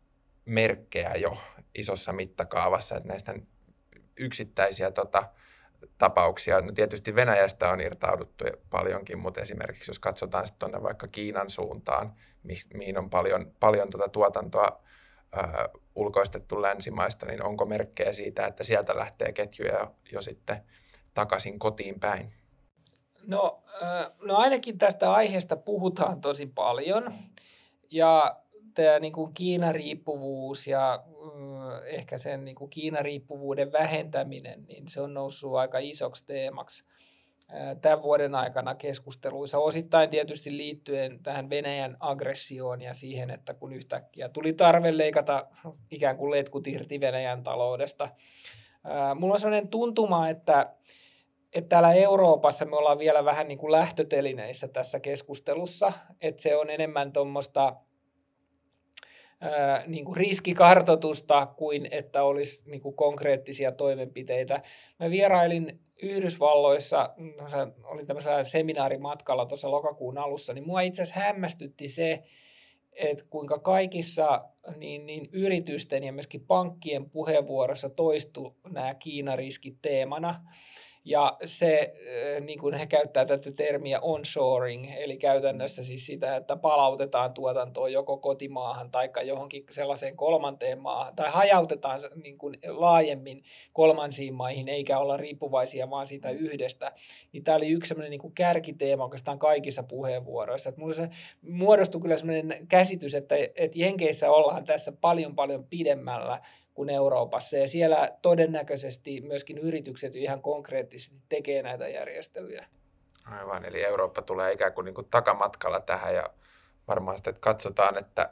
[0.46, 1.38] merkkejä jo
[1.76, 3.34] isossa mittakaavassa, että näistä
[4.18, 5.30] yksittäisiä tota,
[5.98, 6.62] tapauksia.
[6.62, 12.14] No tietysti Venäjästä on irtauduttu paljonkin, mutta esimerkiksi jos katsotaan sitten tuonne vaikka Kiinan suuntaan,
[12.44, 14.82] mi- mihin on paljon, paljon tuota tuotantoa
[15.38, 15.40] ö,
[15.96, 20.64] ulkoistettu länsimaista, niin onko merkkejä siitä, että sieltä lähtee ketjuja jo, jo sitten
[21.14, 22.34] takaisin kotiin päin?
[23.28, 23.64] No,
[24.24, 27.14] no ainakin tästä aiheesta puhutaan tosi paljon.
[27.92, 28.42] Ja
[28.74, 31.04] tämä niin kuin Kiina-riippuvuus ja
[31.86, 36.84] ehkä sen niin kuin Kiina-riippuvuuden vähentäminen, niin se on noussut aika isoksi teemaksi
[37.82, 44.30] tämän vuoden aikana keskusteluissa, osittain tietysti liittyen tähän Venäjän aggressioon ja siihen, että kun yhtäkkiä
[44.30, 45.48] tuli tarve leikata
[45.92, 48.10] ikään kuin letkut irti Venäjän taloudesta.
[49.16, 50.76] Mulla on sellainen tuntuma, että,
[51.54, 56.70] että täällä Euroopassa me ollaan vielä vähän niin kuin lähtötelineissä tässä keskustelussa, että se on
[56.70, 57.76] enemmän tuommoista
[59.88, 64.62] niin kuin riskikartoitusta kuin että olisi niin kuin konkreettisia toimenpiteitä.
[65.00, 67.14] Mä vierailin Yhdysvalloissa,
[67.84, 72.22] olin tämmöisellä seminaarimatkalla tuossa lokakuun alussa, niin mua itse asiassa hämmästytti se,
[72.96, 80.36] että kuinka kaikissa niin, niin yritysten ja myöskin pankkien puheenvuorossa toistu nämä Kiinariskit teemana.
[81.06, 81.94] Ja se,
[82.42, 88.18] niin kuin he käyttää tätä termiä onshoring, eli käytännössä siis sitä, että palautetaan tuotantoa joko
[88.18, 95.18] kotimaahan tai johonkin sellaiseen kolmanteen maahan, tai hajautetaan niin kuin laajemmin kolmansiin maihin, eikä olla
[95.18, 96.92] riippuvaisia vaan siitä yhdestä.
[97.32, 100.70] Niin tämä oli yksi sellainen niin kuin kärkiteema oikeastaan kaikissa puheenvuoroissa.
[100.70, 101.10] Että mulla se
[101.42, 106.42] muodostui kyllä sellainen käsitys, että, että Jenkeissä ollaan tässä paljon paljon pidemmällä
[106.74, 107.58] kuin Euroopassa.
[107.58, 112.66] Ja siellä todennäköisesti myöskin yritykset ihan konkreettisesti tekee näitä järjestelyjä.
[113.26, 116.24] Aivan, eli Eurooppa tulee ikään kuin, niin kuin takamatkalla tähän ja
[116.88, 118.30] varmaan sitten että katsotaan, että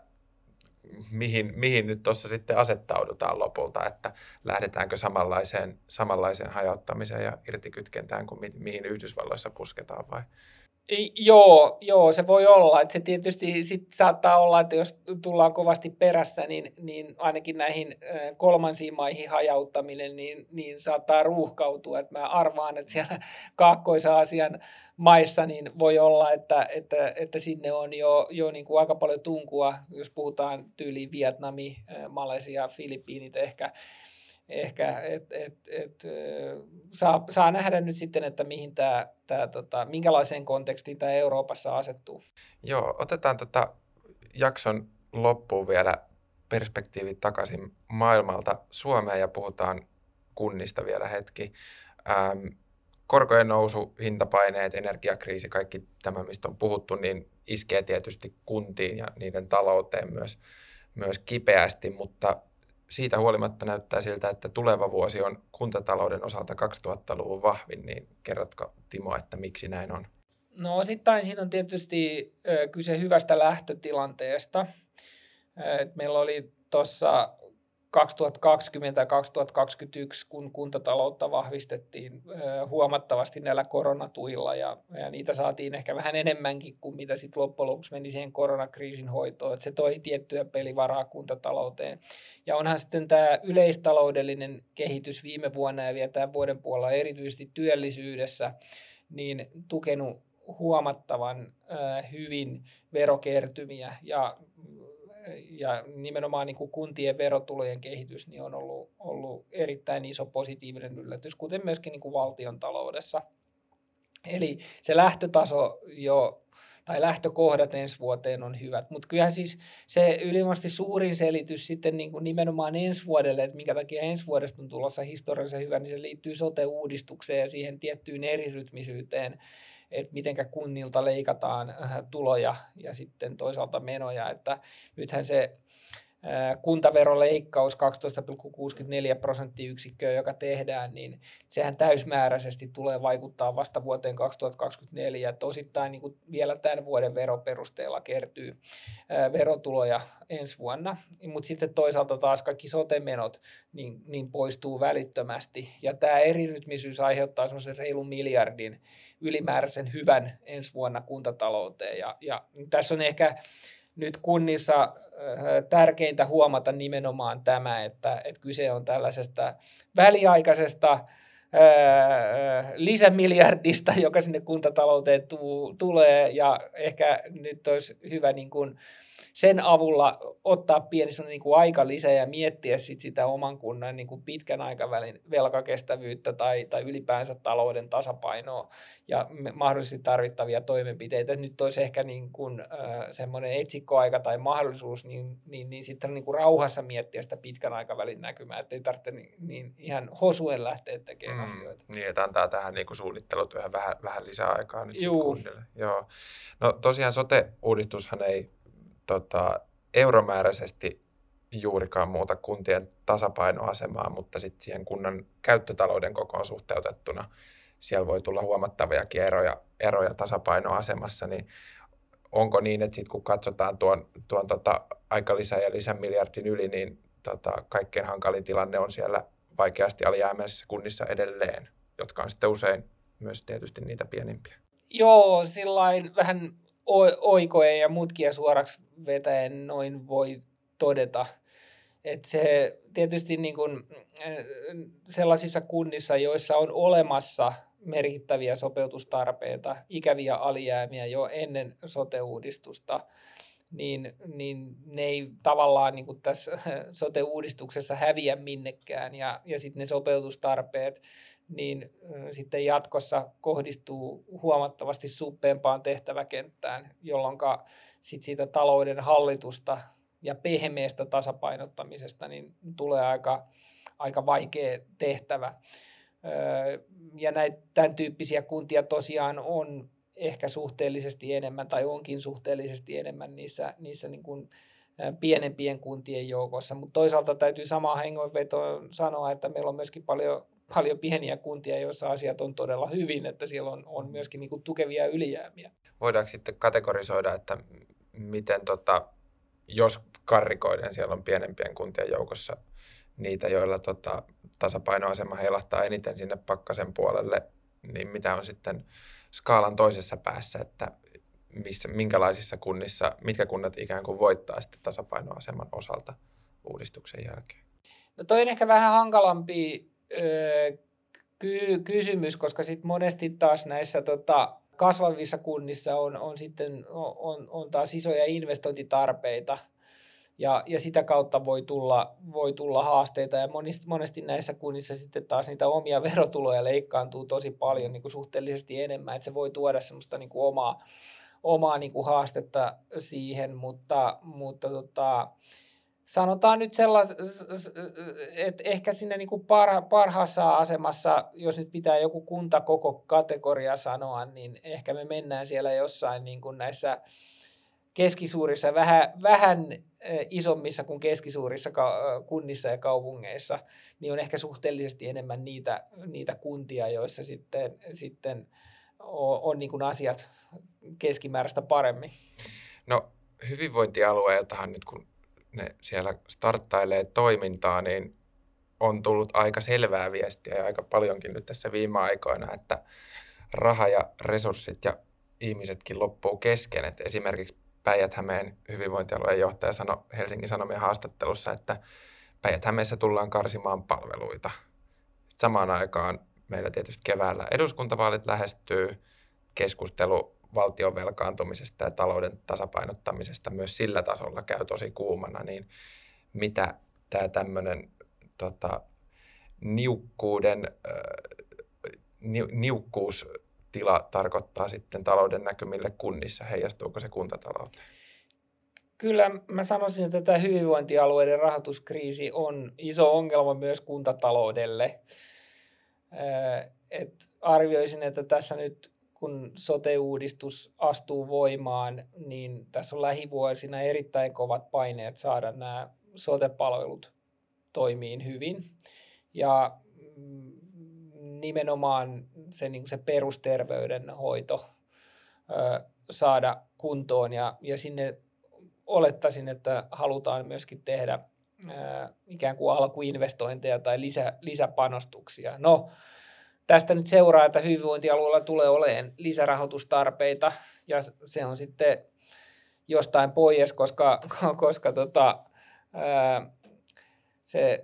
[1.12, 8.41] mihin, mihin nyt tuossa sitten asettaudutaan lopulta, että lähdetäänkö samanlaiseen, samanlaiseen hajauttamiseen ja irtikytkentään kuin
[8.41, 10.21] mi, mihin Yhdysvalloissa pusketaan vai
[11.19, 12.82] Joo, joo, se voi olla.
[12.82, 17.95] Että se tietysti sit saattaa olla, että jos tullaan kovasti perässä, niin, niin ainakin näihin
[18.38, 21.99] kolmansiin maihin hajauttaminen niin, niin saattaa ruuhkautua.
[21.99, 23.19] Et mä arvaan, että siellä
[23.56, 24.60] Kaakkois-Aasian
[24.97, 29.19] maissa niin voi olla, että, että, että sinne on jo, jo niin kuin aika paljon
[29.19, 31.75] tunkua, jos puhutaan tyyliin Vietnami,
[32.10, 33.71] Malesia, Filippiinit ehkä,
[34.49, 36.03] ehkä, et, et, et,
[36.91, 42.23] saa, saa nähdä nyt sitten, että mihin tämä, tämä tota, minkälaiseen kontekstiin tämä Euroopassa asettuu.
[42.63, 43.73] Joo, otetaan tota
[44.35, 45.93] jakson loppuun vielä
[46.49, 49.88] perspektiivit takaisin maailmalta Suomeen ja puhutaan
[50.35, 51.53] kunnista vielä hetki.
[52.09, 52.47] Ähm,
[53.07, 59.47] korkojen nousu, hintapaineet, energiakriisi, kaikki tämä, mistä on puhuttu, niin iskee tietysti kuntiin ja niiden
[59.47, 60.39] talouteen myös,
[60.95, 62.41] myös kipeästi, mutta
[62.89, 66.54] siitä huolimatta näyttää siltä, että tuleva vuosi on kuntatalouden osalta
[66.88, 70.08] 2000-luvun vahvin, niin kerrotko Timo, että miksi näin on?
[70.52, 72.34] No osittain siinä on tietysti
[72.71, 74.65] kyse hyvästä lähtötilanteesta.
[75.95, 77.34] meillä oli tuossa
[77.91, 82.21] 2020 ja 2021, kun kuntataloutta vahvistettiin
[82.69, 87.91] huomattavasti näillä koronatuilla ja, ja niitä saatiin ehkä vähän enemmänkin kuin mitä sitten loppujen lopuksi
[87.91, 91.99] meni siihen koronakriisin hoitoon, että se toi tiettyä pelivaraa kuntatalouteen.
[92.45, 98.54] Ja onhan sitten tämä yleistaloudellinen kehitys viime vuonna ja vielä tämän vuoden puolella erityisesti työllisyydessä,
[99.10, 104.38] niin tukenut huomattavan äh, hyvin verokertymiä ja
[105.49, 111.36] ja nimenomaan niin kuin kuntien verotulojen kehitys niin on ollut, ollut erittäin iso positiivinen yllätys,
[111.36, 113.21] kuten myöskin niin kuin valtion taloudessa.
[114.27, 116.43] Eli se lähtötaso jo
[116.86, 118.91] tai lähtökohdat ensi vuoteen on hyvät.
[118.91, 123.75] Mutta kyllähän siis se ylivoimaisesti suurin selitys sitten niin kuin nimenomaan ensi vuodelle, että minkä
[123.75, 129.39] takia ensi vuodesta on tulossa historiallisen hyvä, niin se liittyy sote-uudistukseen ja siihen tiettyyn erirytmisyyteen,
[129.91, 134.60] että mitenkä kunnilta leikataan äh, tuloja ja sitten toisaalta menoja, että
[134.95, 135.58] nythän se
[136.62, 145.29] kuntaveroleikkaus 12,64 prosenttiyksikköä, joka tehdään, niin sehän täysmääräisesti tulee vaikuttaa vasta vuoteen 2024.
[145.29, 148.58] Että osittain niin kuin vielä tämän vuoden veroperusteella kertyy
[149.12, 153.41] äh, verotuloja ensi vuonna, mutta sitten toisaalta taas kaikki sotemenot
[153.73, 155.69] niin, niin poistuu välittömästi.
[155.82, 158.82] Ja tämä erirytmisyys aiheuttaa semmoisen reilun miljardin
[159.21, 161.97] ylimääräisen hyvän ensi vuonna kuntatalouteen.
[161.97, 163.36] Ja, ja tässä on ehkä
[163.95, 165.09] nyt kunnissa äh,
[165.69, 169.53] tärkeintä huomata nimenomaan tämä, että, että kyse on tällaisesta
[169.95, 170.99] väliaikaisesta äh,
[172.75, 176.29] lisämiljardista, joka sinne kuntatalouteen tuu, tulee.
[176.29, 178.77] Ja ehkä nyt olisi hyvä niin kuin,
[179.39, 184.08] sen avulla ottaa pieni niin kuin aika lisää ja miettiä sit sitä oman kunnan niin
[184.08, 188.69] kuin pitkän aikavälin velkakestävyyttä tai, tai ylipäänsä talouden tasapainoa
[189.08, 191.36] ja mahdollisesti tarvittavia toimenpiteitä.
[191.36, 192.67] Nyt olisi ehkä niin kuin, äh,
[193.12, 198.21] semmoinen etsikkoaika tai mahdollisuus niin, niin, niin sitten niin kuin rauhassa miettiä sitä pitkän aikavälin
[198.21, 201.86] näkymää, ettei tarvitse niin, niin ihan hosuen lähteä tekemään mm, asioita.
[201.95, 205.38] Niin, että antaa tähän niin kuin suunnittelutyöhön vähän, vähän lisää aikaa nyt Juu.
[205.75, 206.08] Joo.
[206.60, 208.49] No tosiaan sote-uudistushan ei
[209.10, 209.60] tota,
[209.93, 211.02] euromääräisesti
[211.52, 217.30] juurikaan muuta kuntien tasapainoasemaa, mutta sitten siihen kunnan käyttötalouden kokoon suhteutettuna
[217.80, 221.48] siellä voi tulla huomattaviakin eroja, eroja tasapainoasemassa, niin
[222.32, 224.86] onko niin, että sitten kun katsotaan tuon, tuon tota
[225.36, 229.22] lisä ja lisämiljardin yli, niin tota, kaikkein hankalin tilanne on siellä
[229.58, 232.84] vaikeasti alijäämäisissä kunnissa edelleen, jotka on sitten usein
[233.19, 234.56] myös tietysti niitä pienimpiä.
[234.89, 236.54] Joo, sillain vähän
[237.17, 240.41] oikojen ja mutkia suoraksi vetäen noin voi
[240.78, 241.25] todeta.
[242.04, 243.88] Että se tietysti niin kuin
[244.21, 244.45] äh,
[245.10, 247.54] sellaisissa kunnissa, joissa on olemassa
[247.86, 252.99] merkittäviä sopeutustarpeita, ikäviä alijäämiä jo ennen sote-uudistusta,
[253.71, 256.60] niin, niin ne ei tavallaan niin kuin tässä
[256.91, 259.15] sote-uudistuksessa häviä minnekään.
[259.15, 261.02] Ja, ja sitten ne sopeutustarpeet
[261.49, 261.93] niin
[262.31, 267.38] sitten jatkossa kohdistuu huomattavasti suppeampaan tehtäväkenttään, jolloin
[268.01, 269.77] sit siitä talouden hallitusta
[270.21, 273.47] ja pehmeästä tasapainottamisesta niin tulee aika,
[273.99, 275.53] aika vaikea tehtävä.
[277.13, 283.73] Ja näitä, tämän tyyppisiä kuntia tosiaan on ehkä suhteellisesti enemmän tai onkin suhteellisesti enemmän niissä,
[283.79, 284.49] niissä niin kuin
[285.19, 286.75] pienempien kuntien joukossa.
[286.75, 292.08] Mutta toisaalta täytyy samaa hengenvetoon sanoa, että meillä on myöskin paljon, paljon pieniä kuntia, joissa
[292.08, 295.71] asiat on todella hyvin, että siellä on, on myöskin niin kuin tukevia ylijäämiä.
[296.01, 297.58] Voidaanko sitten kategorisoida, että
[298.12, 299.08] miten tota,
[299.67, 302.58] jos karrikoiden siellä on pienempien kuntien joukossa
[303.17, 304.23] niitä, joilla tota,
[304.60, 307.41] tasapainoasema heilahtaa eniten sinne pakkasen puolelle,
[307.93, 308.86] niin mitä on sitten
[309.32, 310.91] skaalan toisessa päässä, että
[311.53, 316.13] missä, minkälaisissa kunnissa, mitkä kunnat ikään kuin voittaa sitten tasapainoaseman osalta
[316.63, 317.63] uudistuksen jälkeen?
[318.17, 320.72] No toi on ehkä vähän hankalampi öö,
[321.39, 327.72] ky- kysymys, koska sitten monesti taas näissä tota, kasvavissa kunnissa on, on sitten on, on
[327.72, 329.58] taas isoja investointitarpeita–
[330.39, 333.38] ja, ja sitä kautta voi tulla, voi tulla haasteita.
[333.38, 338.12] Ja monesti, monesti näissä kunnissa sitten taas niitä omia verotuloja leikkaantuu tosi paljon niin kuin
[338.12, 340.84] suhteellisesti enemmän, että se voi tuoda semmoista niin kuin omaa,
[341.43, 345.28] omaa niin kuin haastetta siihen, mutta, mutta tota,
[346.10, 347.15] sanotaan nyt sellais,
[348.36, 353.78] että ehkä sinne niin kuin parha, parhaassa asemassa, jos nyt pitää joku kunta koko kategoria
[353.78, 357.02] sanoa, niin ehkä me mennään siellä jossain niin kuin näissä
[357.93, 359.67] keskisuurissa, vähän, vähän
[360.30, 361.72] isommissa kuin keskisuurissa
[362.28, 363.60] kunnissa ja kaupungeissa,
[364.00, 368.48] niin on ehkä suhteellisesti enemmän niitä, niitä kuntia, joissa sitten, sitten
[369.00, 370.30] on, on niin kuin asiat
[371.00, 372.12] keskimääräistä paremmin.
[372.88, 373.12] No
[373.50, 375.08] hyvinvointialueiltahan nyt kun
[375.51, 378.15] ne siellä starttailee toimintaa, niin
[378.79, 382.83] on tullut aika selvää viestiä ja aika paljonkin nyt tässä viime aikoina, että
[383.53, 384.97] raha ja resurssit ja
[385.41, 386.85] ihmisetkin loppuu kesken.
[386.85, 391.79] Et esimerkiksi Päijät-Hämeen hyvinvointialueen johtaja sanoi Helsingin Sanomien haastattelussa, että
[392.41, 394.49] Päijät-Hämeessä tullaan karsimaan palveluita.
[395.27, 399.03] Samaan aikaan meillä tietysti keväällä eduskuntavaalit lähestyy,
[399.55, 405.67] keskustelu valtion velkaantumisesta ja talouden tasapainottamisesta myös sillä tasolla käy tosi kuumana, niin
[406.33, 406.73] mitä
[407.09, 407.91] tämä tämmöinen
[408.38, 408.81] tota,
[409.62, 410.63] niukkuuden,
[412.19, 413.27] ni, niukkuus
[413.71, 416.45] tila tarkoittaa sitten talouden näkymille kunnissa?
[416.45, 417.85] Heijastuuko se kuntatalouteen?
[418.97, 424.99] Kyllä mä sanoisin, että tämä hyvinvointialueiden rahoituskriisi on iso ongelma myös kuntataloudelle.
[426.91, 434.71] Et arvioisin, että tässä nyt kun sote-uudistus astuu voimaan, niin tässä on lähivuosina erittäin kovat
[434.71, 437.12] paineet saada nämä sote-palvelut
[437.73, 438.71] toimiin hyvin.
[439.34, 439.77] Ja
[440.15, 440.51] mm,
[441.41, 444.65] nimenomaan se, niin se perusterveydenhoito
[445.49, 448.17] ö, saada kuntoon ja, ja sinne
[448.86, 451.19] olettaisin, että halutaan myöskin tehdä
[452.27, 455.55] ikään kuin alkuinvestointeja tai lisä, lisäpanostuksia.
[455.58, 455.89] No,
[456.69, 460.51] tästä nyt seuraa, että hyvinvointialueella tulee olemaan lisärahoitustarpeita
[460.88, 462.05] ja se on sitten
[462.88, 464.19] jostain pois, koska,
[464.58, 465.39] koska tota,
[465.93, 466.51] ää,
[467.43, 467.84] se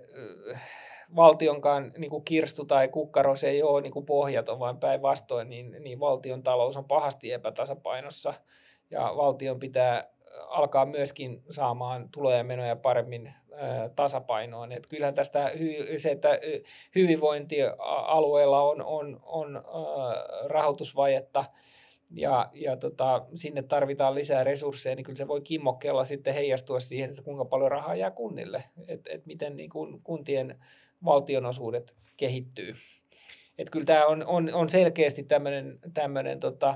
[1.16, 5.76] valtionkaan niin kuin kirstu tai kukkaro se ei ole niin kuin pohjaton, vaan päinvastoin, niin,
[5.80, 8.34] niin valtion talous on pahasti epätasapainossa
[8.90, 10.15] ja valtion pitää
[10.46, 13.32] alkaa myöskin saamaan tuloja ja menoja paremmin
[13.96, 14.72] tasapainoon.
[14.72, 15.52] Et kyllähän tästä
[15.96, 16.28] se, että
[16.94, 19.64] hyvinvointialueella on, on, on
[20.44, 21.44] rahoitusvajetta
[22.10, 27.10] ja, ja tota, sinne tarvitaan lisää resursseja, niin kyllä se voi kimmokkeella sitten heijastua siihen,
[27.10, 30.58] että kuinka paljon rahaa jää kunnille, että et miten niin kuin kuntien
[31.04, 32.72] valtionosuudet kehittyy.
[33.58, 35.26] Että kyllä tämä on, on, on selkeästi
[35.94, 36.74] tämmöinen tota,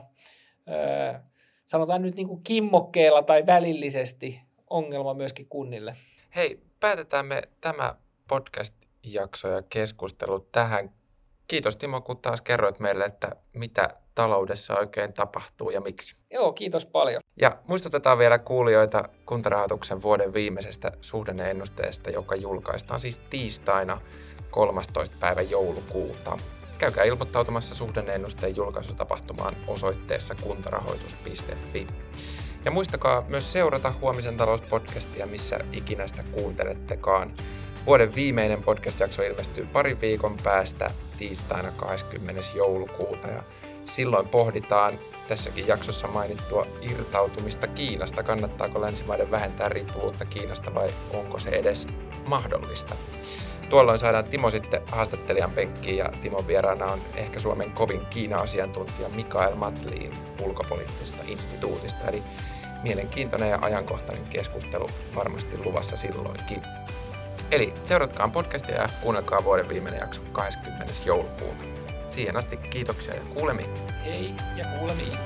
[1.70, 5.96] sanotaan nyt niin kuin kimmokkeella tai välillisesti ongelma myöskin kunnille.
[6.36, 7.94] Hei, päätetään me tämä
[8.28, 10.90] podcast-jakso ja keskustelu tähän.
[11.48, 16.16] Kiitos Timo, kun taas kerroit meille, että mitä taloudessa oikein tapahtuu ja miksi.
[16.30, 17.22] Joo, kiitos paljon.
[17.40, 24.00] Ja muistutetaan vielä kuulijoita kuntarahoituksen vuoden viimeisestä suhdanneennusteesta, joka julkaistaan siis tiistaina
[24.50, 25.16] 13.
[25.20, 26.38] päivä joulukuuta.
[26.80, 31.86] Käykää ilmoittautumassa suhdanneennusteen julkaisutapahtumaan osoitteessa kuntarahoitus.fi.
[32.64, 37.32] Ja muistakaa myös seurata huomisen talouspodcastia, missä ikinä sitä kuuntelettekaan.
[37.86, 42.40] Vuoden viimeinen podcast-jakso ilmestyy parin viikon päästä tiistaina 20.
[42.56, 43.42] joulukuuta ja
[43.84, 48.22] silloin pohditaan tässäkin jaksossa mainittua irtautumista Kiinasta.
[48.22, 51.86] Kannattaako länsimaiden vähentää riippuvuutta Kiinasta vai onko se edes
[52.26, 52.94] mahdollista?
[53.70, 59.54] Tuolloin saadaan Timo sitten haastattelijan penkkiin ja Timon vieraana on ehkä Suomen kovin Kiina-asiantuntija Mikael
[59.54, 60.12] Matliin
[60.42, 62.04] ulkopoliittisesta instituutista.
[62.08, 62.22] Eli
[62.82, 66.62] mielenkiintoinen ja ajankohtainen keskustelu varmasti luvassa silloinkin.
[67.50, 70.92] Eli seuratkaa podcastia ja kuunnelkaa vuoden viimeinen jakso 20.
[71.06, 71.64] joulukuuta.
[72.08, 73.70] Siihen asti kiitoksia ja kuulemiin.
[74.04, 75.18] Hei ja kuulemiin.